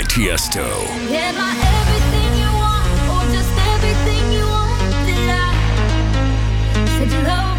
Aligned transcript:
by 0.00 0.06
Tiesto. 0.06 0.86
Said 6.98 7.12
you 7.12 7.22
love 7.22 7.49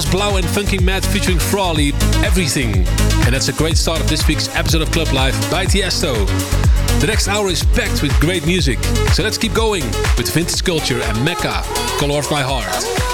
was 0.00 0.06
3LAU 0.14 0.38
and 0.38 0.46
Funkin 0.46 0.82
Matt 0.82 1.04
featuring 1.04 1.38
Frawley, 1.38 1.88
Everything. 2.24 2.74
And 3.24 3.34
that's 3.34 3.48
a 3.48 3.52
great 3.52 3.76
start 3.76 4.00
of 4.00 4.08
this 4.08 4.26
week's 4.26 4.48
episode 4.56 4.80
of 4.80 4.90
Club 4.92 5.08
Life 5.12 5.34
by 5.50 5.66
Tiesto. 5.66 6.14
The 7.00 7.06
next 7.06 7.28
hour 7.28 7.48
is 7.48 7.62
packed 7.62 8.00
with 8.00 8.18
great 8.18 8.46
music, 8.46 8.78
so 9.12 9.22
let's 9.22 9.36
keep 9.36 9.52
going 9.52 9.84
with 10.16 10.32
Vintage 10.32 10.64
Culture 10.64 11.02
and 11.02 11.18
Meca, 11.18 11.62
Color 11.98 12.18
of 12.20 12.30
My 12.30 12.40
Heart. 12.40 13.10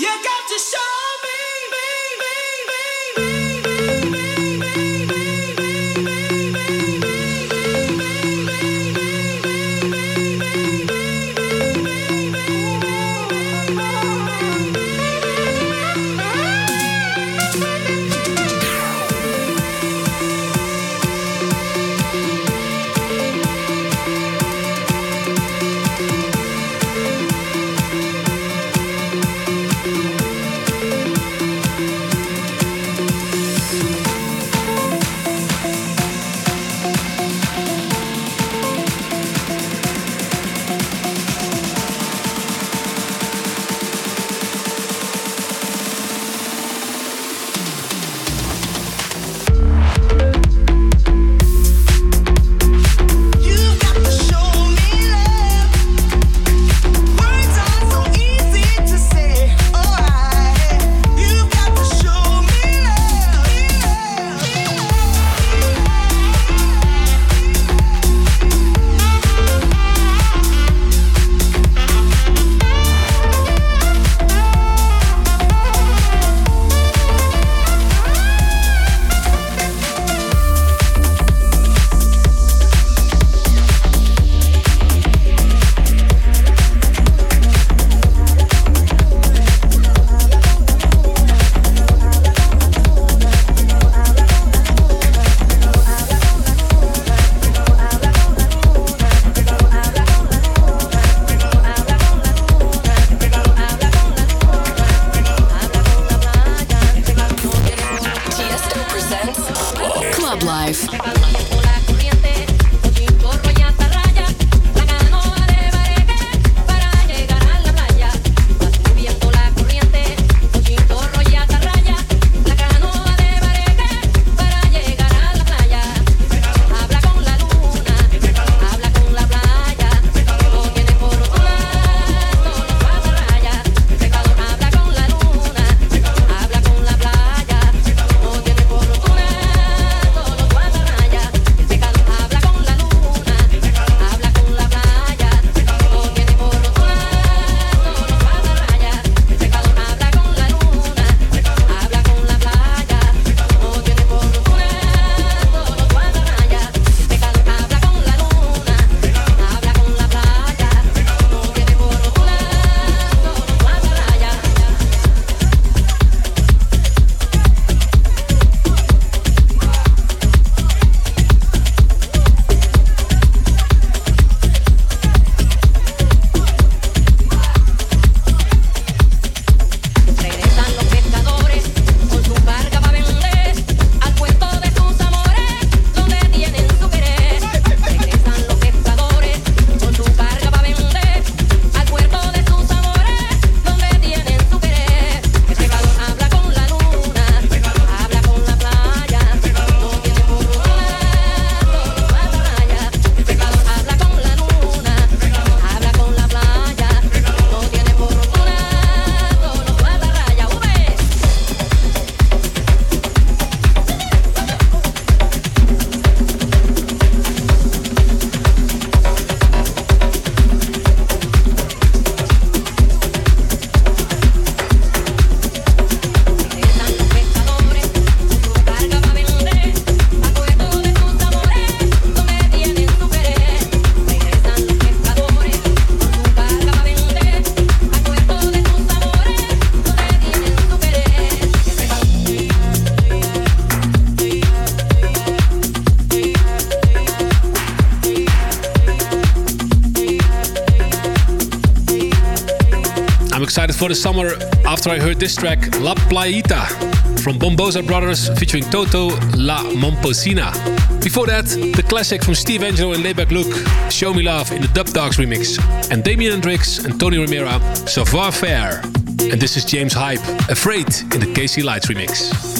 You 0.00 0.08
got 0.08 0.48
to 0.48 0.58
show. 0.58 0.99
For 253.80 253.88
the 253.88 253.94
summer 253.94 254.34
after 254.66 254.90
I 254.90 254.98
heard 254.98 255.18
this 255.18 255.34
track, 255.34 255.58
La 255.80 255.94
Playita, 255.94 256.66
from 257.20 257.38
Bombossa 257.38 257.82
Brothers 257.86 258.28
featuring 258.38 258.62
Toto 258.64 259.08
La 259.38 259.64
Momposina. 259.72 260.52
Before 261.02 261.26
that, 261.28 261.46
the 261.46 261.82
classic 261.88 262.22
from 262.22 262.34
Steve 262.34 262.60
Angello 262.60 262.94
and 262.94 263.02
Laidback 263.02 263.30
Luke, 263.30 263.50
Show 263.90 264.12
Me 264.12 264.22
Love 264.22 264.52
in 264.52 264.60
the 264.60 264.68
Dubdogz 264.68 265.16
remix, 265.16 265.58
and 265.90 266.04
Damien 266.04 266.34
N-Drix 266.34 266.84
and 266.84 267.00
Tony 267.00 267.16
Romera, 267.16 267.58
Savoir 267.88 268.30
Faire. 268.30 268.82
And 269.32 269.40
this 269.40 269.56
is 269.56 269.64
James 269.64 269.94
Hype, 269.94 270.20
Afraid 270.50 270.88
in 271.14 271.20
the 271.20 271.32
KC 271.34 271.64
Lights 271.64 271.86
remix. 271.86 272.59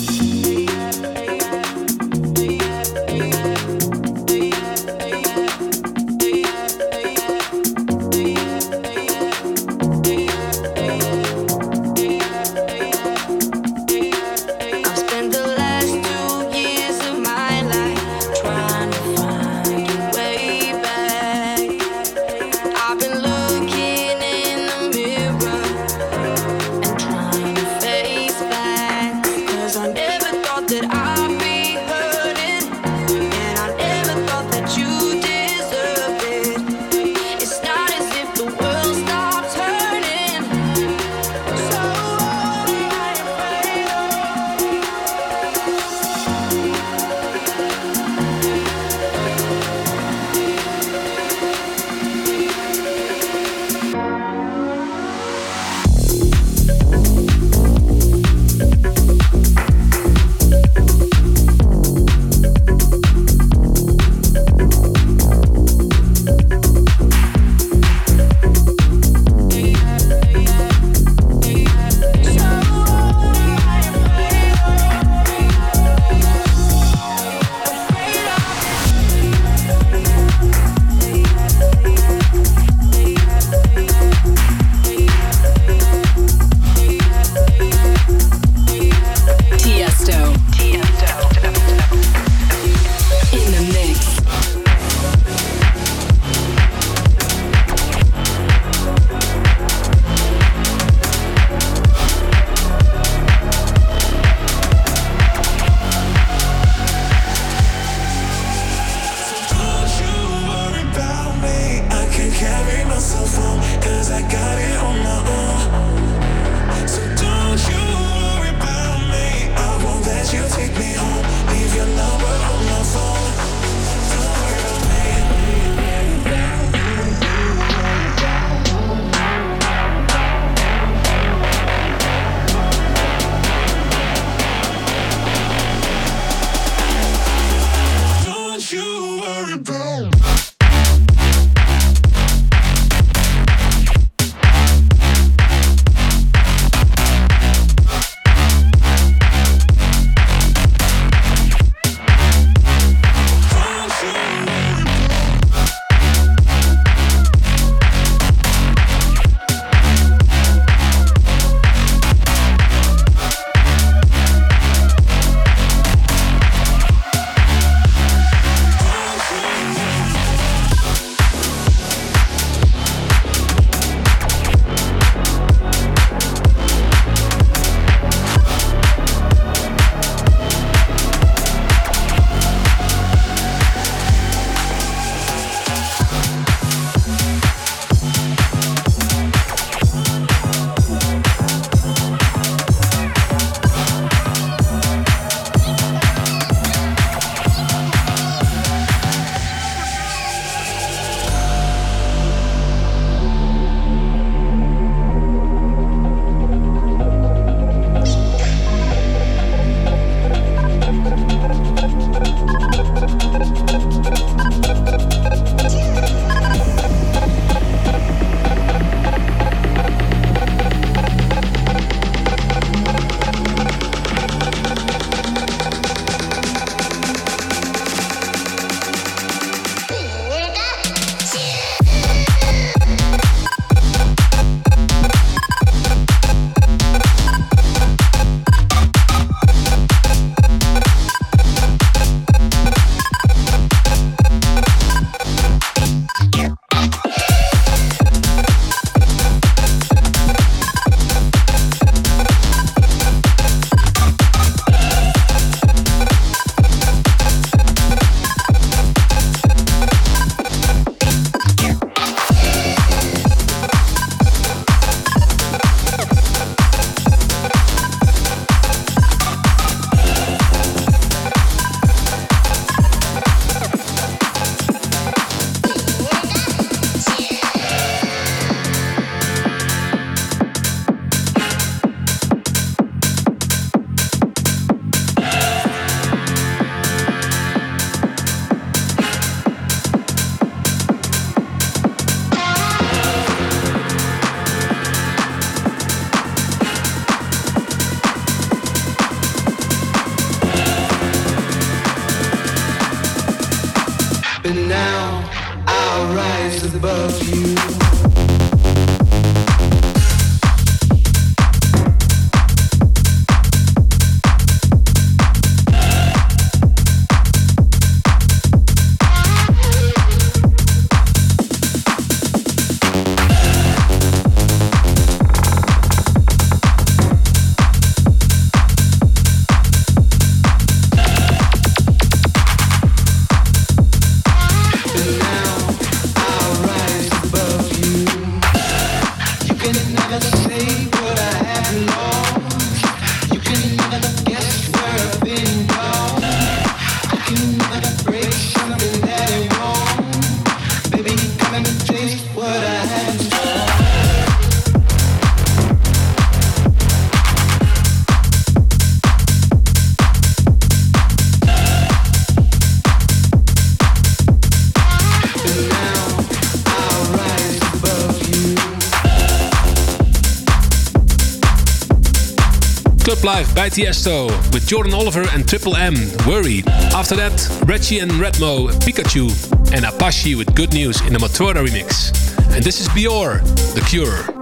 Tiesto 373.71 374.27
with 374.53 374.67
Jordan 374.67 374.93
Oliver 374.93 375.25
and 375.33 375.49
Triple 375.49 375.77
M, 375.77 375.95
Worry. 376.27 376.65
After 376.93 377.15
that, 377.15 377.63
Reggie 377.67 378.01
and 378.01 378.11
Redmo, 378.13 378.69
Pikachu, 378.81 379.31
and 379.73 379.85
Apashe 379.85 380.37
with 380.37 380.53
Good 380.57 380.73
News 380.75 381.01
in 381.03 381.13
the 381.13 381.21
Matroda 381.21 381.65
remix. 381.65 382.11
And 382.53 382.65
this 382.65 382.81
is 382.81 382.89
BYOR, 382.89 383.41
The 383.75 383.81
Cure. 383.83 384.40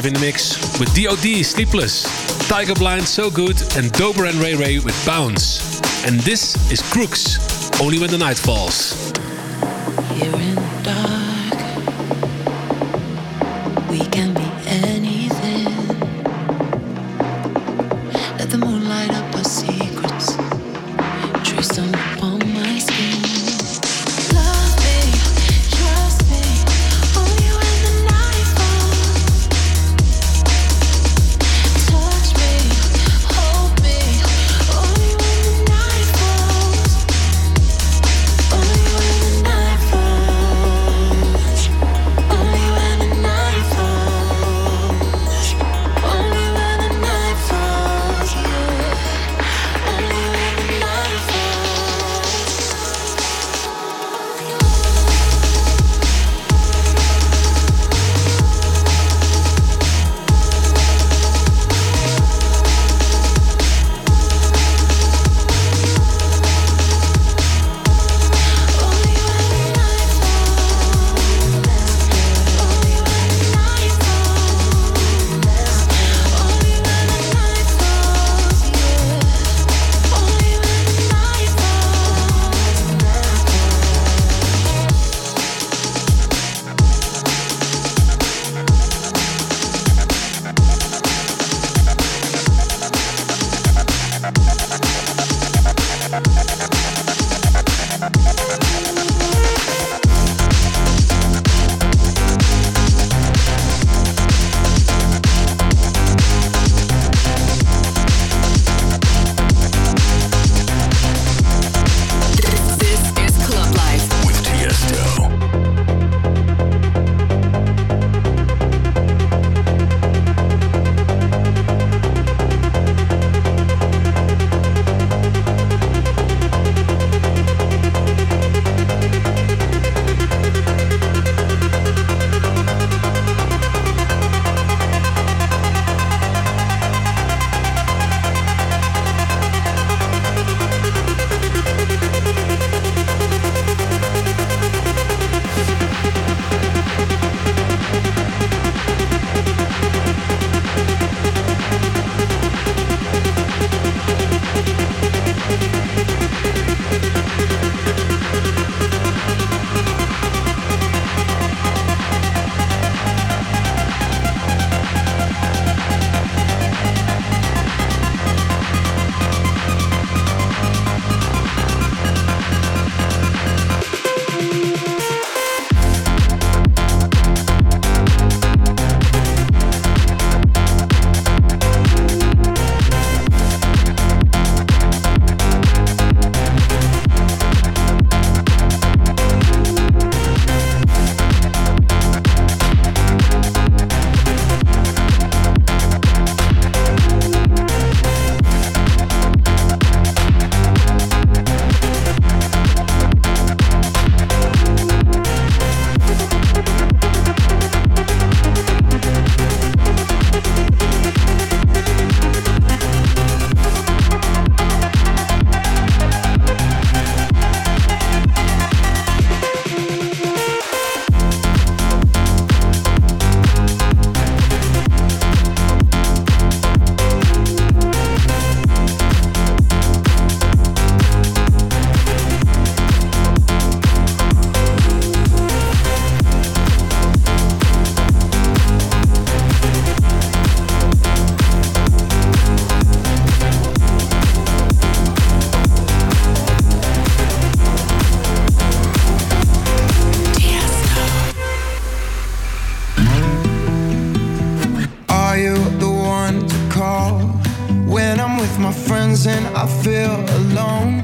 Live 0.00 0.06
in 0.06 0.14
the 0.14 0.20
mix 0.20 0.80
with 0.80 0.88
DOD, 0.94 1.44
Sleepless, 1.44 2.06
Tigerblind, 2.48 3.02
So 3.06 3.28
Good, 3.30 3.60
and 3.76 3.92
DØBER 3.92 4.30
and 4.30 4.38
RayRay 4.38 4.82
with 4.82 4.96
Bounce. 5.04 5.78
And 6.06 6.18
this 6.20 6.56
is 6.72 6.80
CRVVCKS, 6.80 7.82
Only 7.82 7.98
When 7.98 8.08
the 8.08 8.16
Night 8.16 8.38
Falls. 8.38 9.12
And 259.26 259.46
I 259.56 259.66
feel 259.82 260.14
alone? 260.38 261.02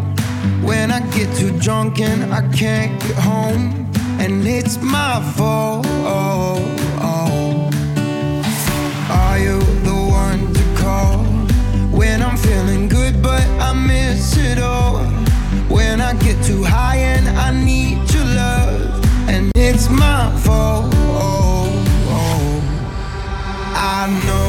When 0.62 0.90
I 0.90 1.00
get 1.10 1.34
too 1.36 1.50
drunk 1.58 2.00
and 2.00 2.32
I 2.32 2.42
can't 2.52 3.00
get 3.02 3.16
home, 3.16 3.90
and 4.18 4.46
it's 4.46 4.78
my 4.80 5.20
fault. 5.36 5.86
Are 9.08 9.38
you 9.38 9.58
the 9.88 9.94
one 10.24 10.52
to 10.54 10.62
call 10.82 11.18
when 11.98 12.22
I'm 12.22 12.36
feeling 12.36 12.88
good 12.88 13.22
but 13.22 13.44
I 13.60 13.72
miss 13.72 14.36
it 14.38 14.58
all? 14.58 15.04
When 15.68 16.00
I 16.00 16.14
get 16.14 16.42
too 16.44 16.64
high 16.64 16.96
and 16.96 17.28
I 17.28 17.50
need 17.52 18.10
your 18.12 18.24
love, 18.24 19.28
and 19.28 19.52
it's 19.56 19.88
my 19.90 20.30
fault. 20.44 20.94
I 23.78 24.08
know 24.26 24.45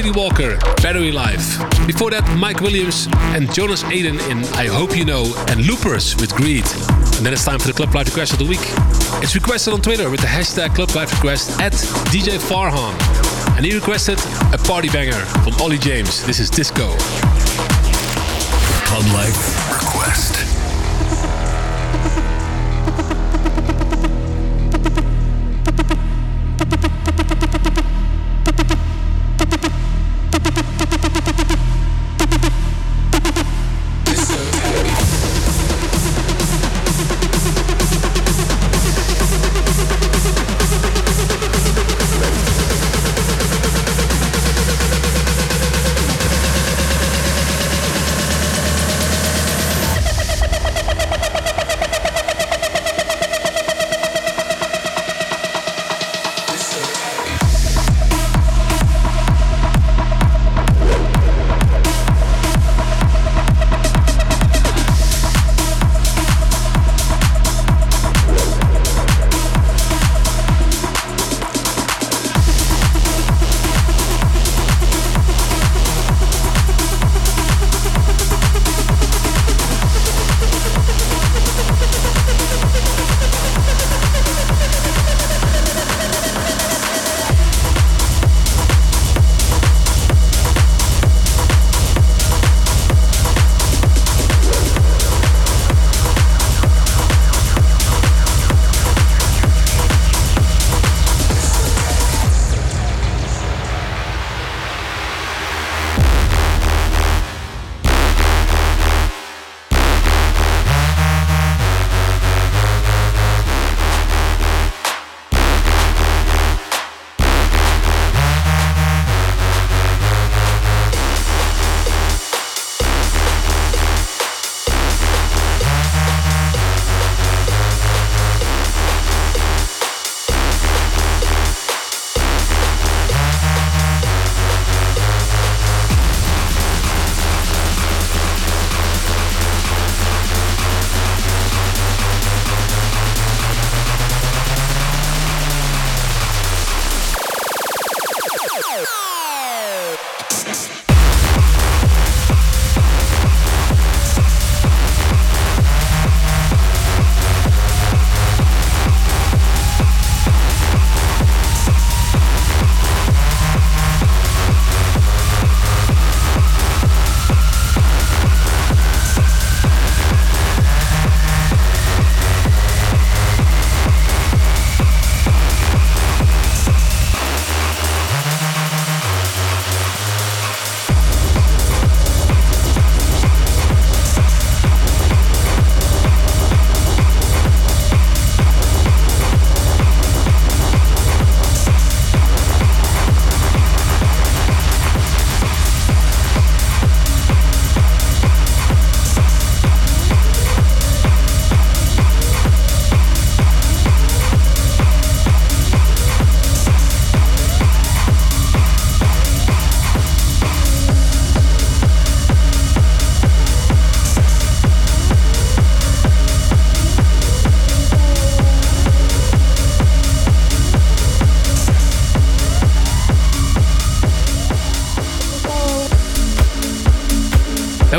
CITYWLKR, 0.00 0.82
Battery 0.82 1.12
Life. 1.12 1.58
Before 1.86 2.10
that, 2.10 2.26
Mike 2.38 2.62
Williams 2.62 3.06
and 3.36 3.52
Jonas 3.52 3.84
Aden 3.84 4.18
in 4.30 4.38
I 4.54 4.66
Hope 4.66 4.96
You 4.96 5.04
Know, 5.04 5.30
and 5.48 5.66
Loopers 5.66 6.16
with 6.16 6.34
Greed. 6.34 6.64
And 7.18 7.26
then 7.26 7.34
it's 7.34 7.44
time 7.44 7.58
for 7.58 7.66
the 7.66 7.74
Club 7.74 7.94
Life 7.94 8.06
Request 8.06 8.32
of 8.32 8.38
the 8.38 8.46
Week. 8.46 8.64
It's 9.22 9.34
requested 9.34 9.74
on 9.74 9.82
Twitter 9.82 10.08
with 10.08 10.20
the 10.20 10.26
hashtag 10.26 10.74
Club 10.74 10.94
Life 10.94 11.12
Request 11.12 11.60
at 11.60 11.72
DJ 12.08 12.38
Farhan. 12.38 12.96
And 13.58 13.66
he 13.66 13.74
requested 13.74 14.18
a 14.54 14.58
party 14.64 14.88
banger 14.88 15.20
from 15.44 15.52
Olly 15.60 15.76
James. 15.76 16.24
This 16.24 16.40
is 16.40 16.48
Disco. 16.48 16.96
Club 18.88 19.04
Life 19.12 19.70
Request. 19.70 20.59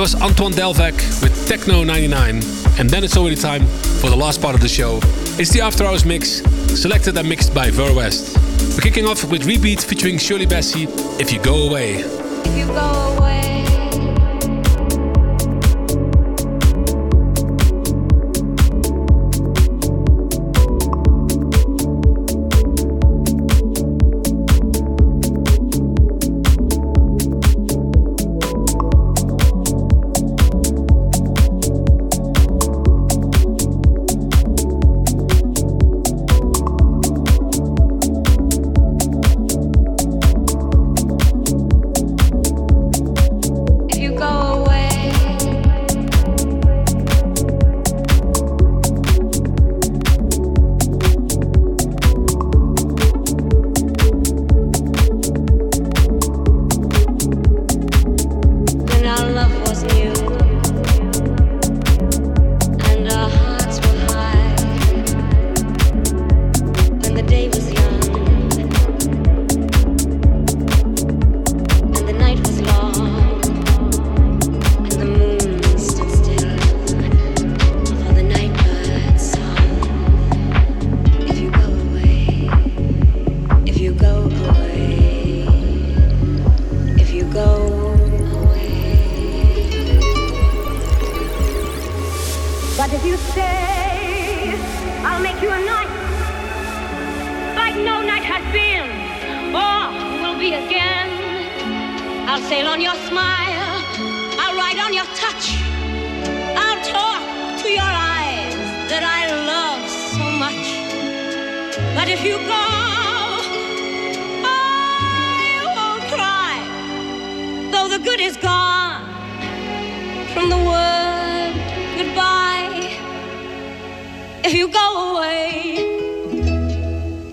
Was 0.02 0.20
Antoine 0.20 0.52
Delvig 0.52 0.95
with 1.22 1.47
Techno 1.47 1.84
99. 1.84 2.41
And 2.80 2.89
then 2.89 3.04
it's 3.04 3.16
already 3.16 3.36
time 3.36 3.68
for 4.02 4.10
the 4.10 4.16
last 4.16 4.41
part 4.41 4.56
of 4.56 4.62
the 4.62 4.68
show. 4.68 4.99
It's 5.39 5.52
the 5.52 5.62
After 5.62 5.86
Hours 5.86 6.06
mix, 6.06 6.41
selected 6.82 7.16
and 7.20 7.30
mixed 7.30 7.54
by 7.54 7.70
VER:WEST. 7.70 8.36
We're 8.74 8.82
kicking 8.82 9.06
off 9.06 9.24
with 9.30 9.43
Rebeat 9.43 9.84
featuring 9.84 10.18
Shirley 10.18 10.47
Bassey, 10.47 10.88
If 11.20 11.32
You 11.32 11.39
Go 11.39 11.68
Away. 11.68 11.97
If 11.99 12.58
you 12.58 12.66
go 12.66 13.16
away. 13.16 13.51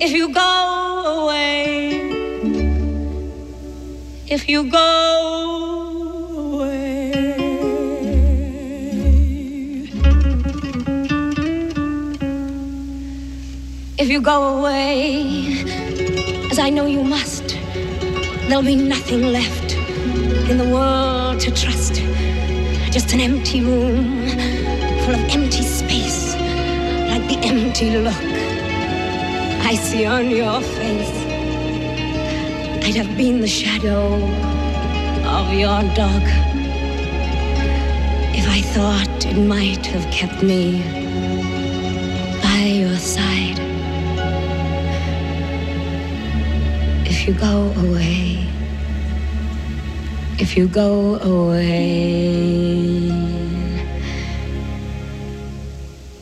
If 0.00 0.12
you 0.12 0.32
go 0.32 1.24
away, 1.24 1.90
if 4.28 4.48
you 4.48 4.70
go 4.70 6.54
away, 6.54 7.10
if 13.98 14.08
you 14.08 14.20
go 14.20 14.58
away, 14.58 15.64
as 16.50 16.60
I 16.60 16.70
know 16.70 16.86
you 16.86 17.02
must, 17.02 17.56
there'll 18.48 18.62
be 18.62 18.76
nothing 18.76 19.32
left 19.32 19.74
in 20.48 20.58
the 20.58 20.68
world 20.72 21.40
to 21.40 21.50
trust. 21.50 21.94
Just 22.92 23.12
an 23.12 23.20
empty 23.20 23.62
room 23.62 24.28
full 25.02 25.14
of 25.14 25.20
empty 25.30 25.62
space, 25.62 26.36
like 27.10 27.26
the 27.28 27.38
empty 27.42 27.98
look 27.98 28.37
I 29.70 29.74
see 29.74 30.06
on 30.06 30.30
your 30.30 30.62
face. 30.62 31.16
I'd 32.86 32.94
have 32.94 33.18
been 33.18 33.42
the 33.42 33.46
shadow 33.46 34.14
of 35.38 35.52
your 35.52 35.82
dog 35.94 36.22
if 38.34 38.48
I 38.48 38.62
thought 38.72 39.26
it 39.26 39.36
might 39.36 39.84
have 39.84 40.10
kept 40.10 40.42
me 40.42 40.80
by 42.42 42.62
your 42.82 42.96
side. 42.96 43.58
If 47.06 47.28
you 47.28 47.34
go 47.34 47.70
away, 47.84 48.48
if 50.38 50.56
you 50.56 50.66
go 50.66 51.16
away, 51.16 51.92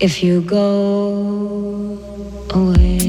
if 0.01 0.21
you 0.21 0.41
go 0.41 1.97
away. 2.51 3.06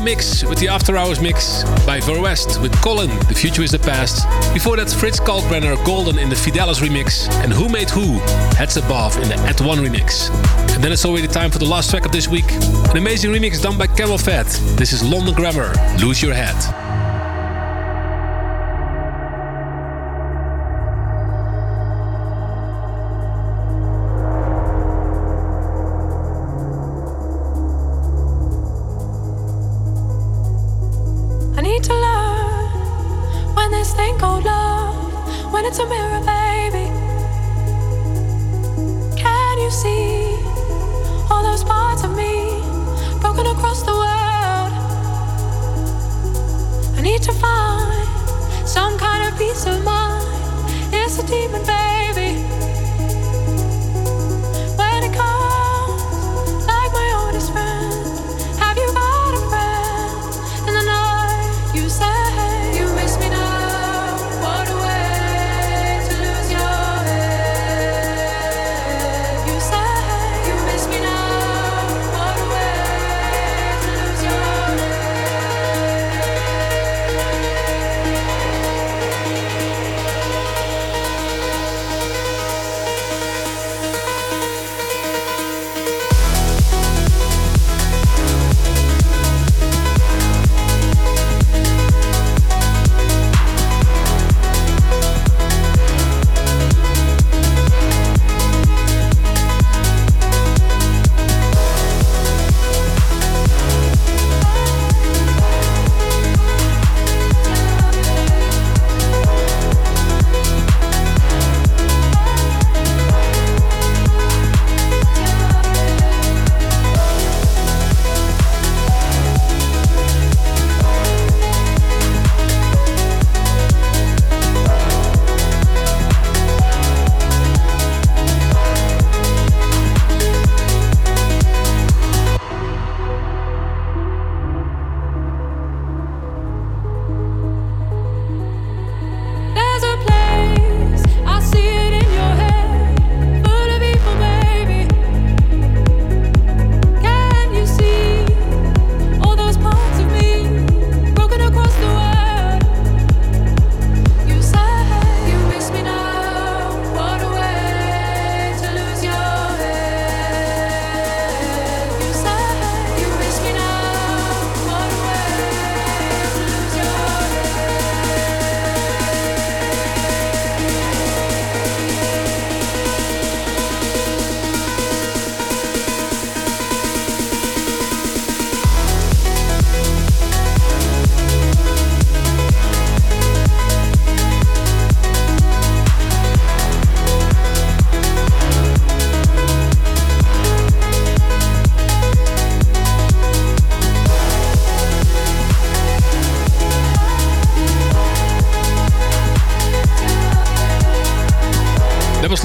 The 0.00 0.06
mix 0.06 0.42
with 0.44 0.58
the 0.58 0.68
After 0.68 0.96
Hours 0.96 1.20
mix 1.20 1.62
by 1.84 2.00
VER:WEST 2.00 2.62
with 2.62 2.72
Colyn, 2.80 3.10
The 3.28 3.34
Future 3.34 3.60
is 3.60 3.72
the 3.72 3.78
Past. 3.78 4.26
Before 4.54 4.74
that, 4.78 4.88
Fritz 4.88 5.20
Kalkbrenner, 5.20 5.76
Golden 5.84 6.18
in 6.18 6.30
the 6.30 6.34
Fideles 6.34 6.80
remix, 6.80 7.28
and 7.44 7.52
WhoMadeWho, 7.52 8.18
Heads 8.54 8.78
Above 8.78 9.18
in 9.18 9.28
the 9.28 9.34
EdOne 9.34 9.86
remix. 9.86 10.30
And 10.74 10.82
then 10.82 10.90
it's 10.90 11.04
already 11.04 11.28
time 11.28 11.50
for 11.50 11.58
the 11.58 11.66
last 11.66 11.90
track 11.90 12.06
of 12.06 12.12
this 12.12 12.28
week. 12.28 12.50
An 12.50 12.96
amazing 12.96 13.30
remix 13.30 13.60
done 13.60 13.76
by 13.76 13.88
CamelPhat. 13.88 14.78
This 14.78 14.94
is 14.94 15.04
London 15.04 15.34
Grammar, 15.34 15.70
Lose 15.98 16.22
Your 16.22 16.32
Head. 16.32 16.89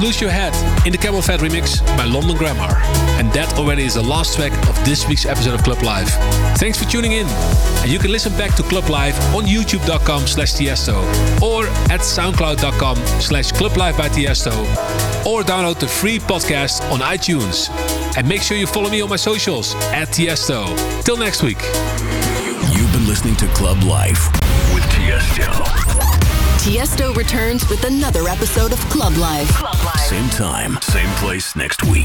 Lose 0.06 0.20
Your 0.20 0.30
Head 0.30 0.54
in 0.86 0.92
the 0.92 0.98
CamelPhat 0.98 1.38
remix 1.38 1.84
by 1.96 2.04
London 2.04 2.36
Grammar. 2.36 2.76
And 3.18 3.32
that 3.32 3.52
already 3.58 3.82
is 3.82 3.94
the 3.94 4.02
last 4.04 4.36
track 4.36 4.52
of 4.68 4.84
this 4.84 5.08
week's 5.08 5.26
episode 5.26 5.54
of 5.54 5.64
Club 5.64 5.82
Life. 5.82 6.10
Thanks 6.58 6.80
for 6.80 6.88
tuning 6.88 7.10
in. 7.10 7.26
And 7.82 7.90
you 7.90 7.98
can 7.98 8.12
listen 8.12 8.32
back 8.38 8.54
to 8.54 8.62
Club 8.62 8.88
Life 8.88 9.18
on 9.34 9.46
youtube.com 9.46 10.28
slash 10.28 10.52
Tiesto 10.52 10.94
or 11.42 11.66
at 11.90 12.02
soundcloud.com 12.02 12.96
slash 13.20 13.50
Club 13.50 13.74
by 13.74 13.90
Tiesto 13.90 14.52
or 15.26 15.42
download 15.42 15.80
the 15.80 15.88
free 15.88 16.20
podcast 16.20 16.88
on 16.92 17.00
iTunes. 17.00 17.68
And 18.16 18.28
make 18.28 18.42
sure 18.42 18.56
you 18.56 18.68
follow 18.68 18.88
me 18.88 19.00
on 19.00 19.08
my 19.08 19.16
socials 19.16 19.74
at 19.86 20.10
Tiesto. 20.10 20.66
Till 21.04 21.16
next 21.16 21.42
week. 21.42 21.58
You've 22.70 22.92
been 22.92 23.08
listening 23.08 23.34
to 23.36 23.48
Club 23.48 23.82
Life 23.82 24.30
with 24.72 24.84
Tiesto. 24.84 25.85
Tiesto 26.66 27.14
returns 27.14 27.68
with 27.68 27.84
another 27.84 28.26
episode 28.28 28.72
of 28.72 28.80
Club 28.90 29.16
Life. 29.18 29.48
Same 30.00 30.28
time, 30.30 30.76
same 30.82 31.08
place 31.10 31.54
next 31.54 31.84
week. 31.84 32.04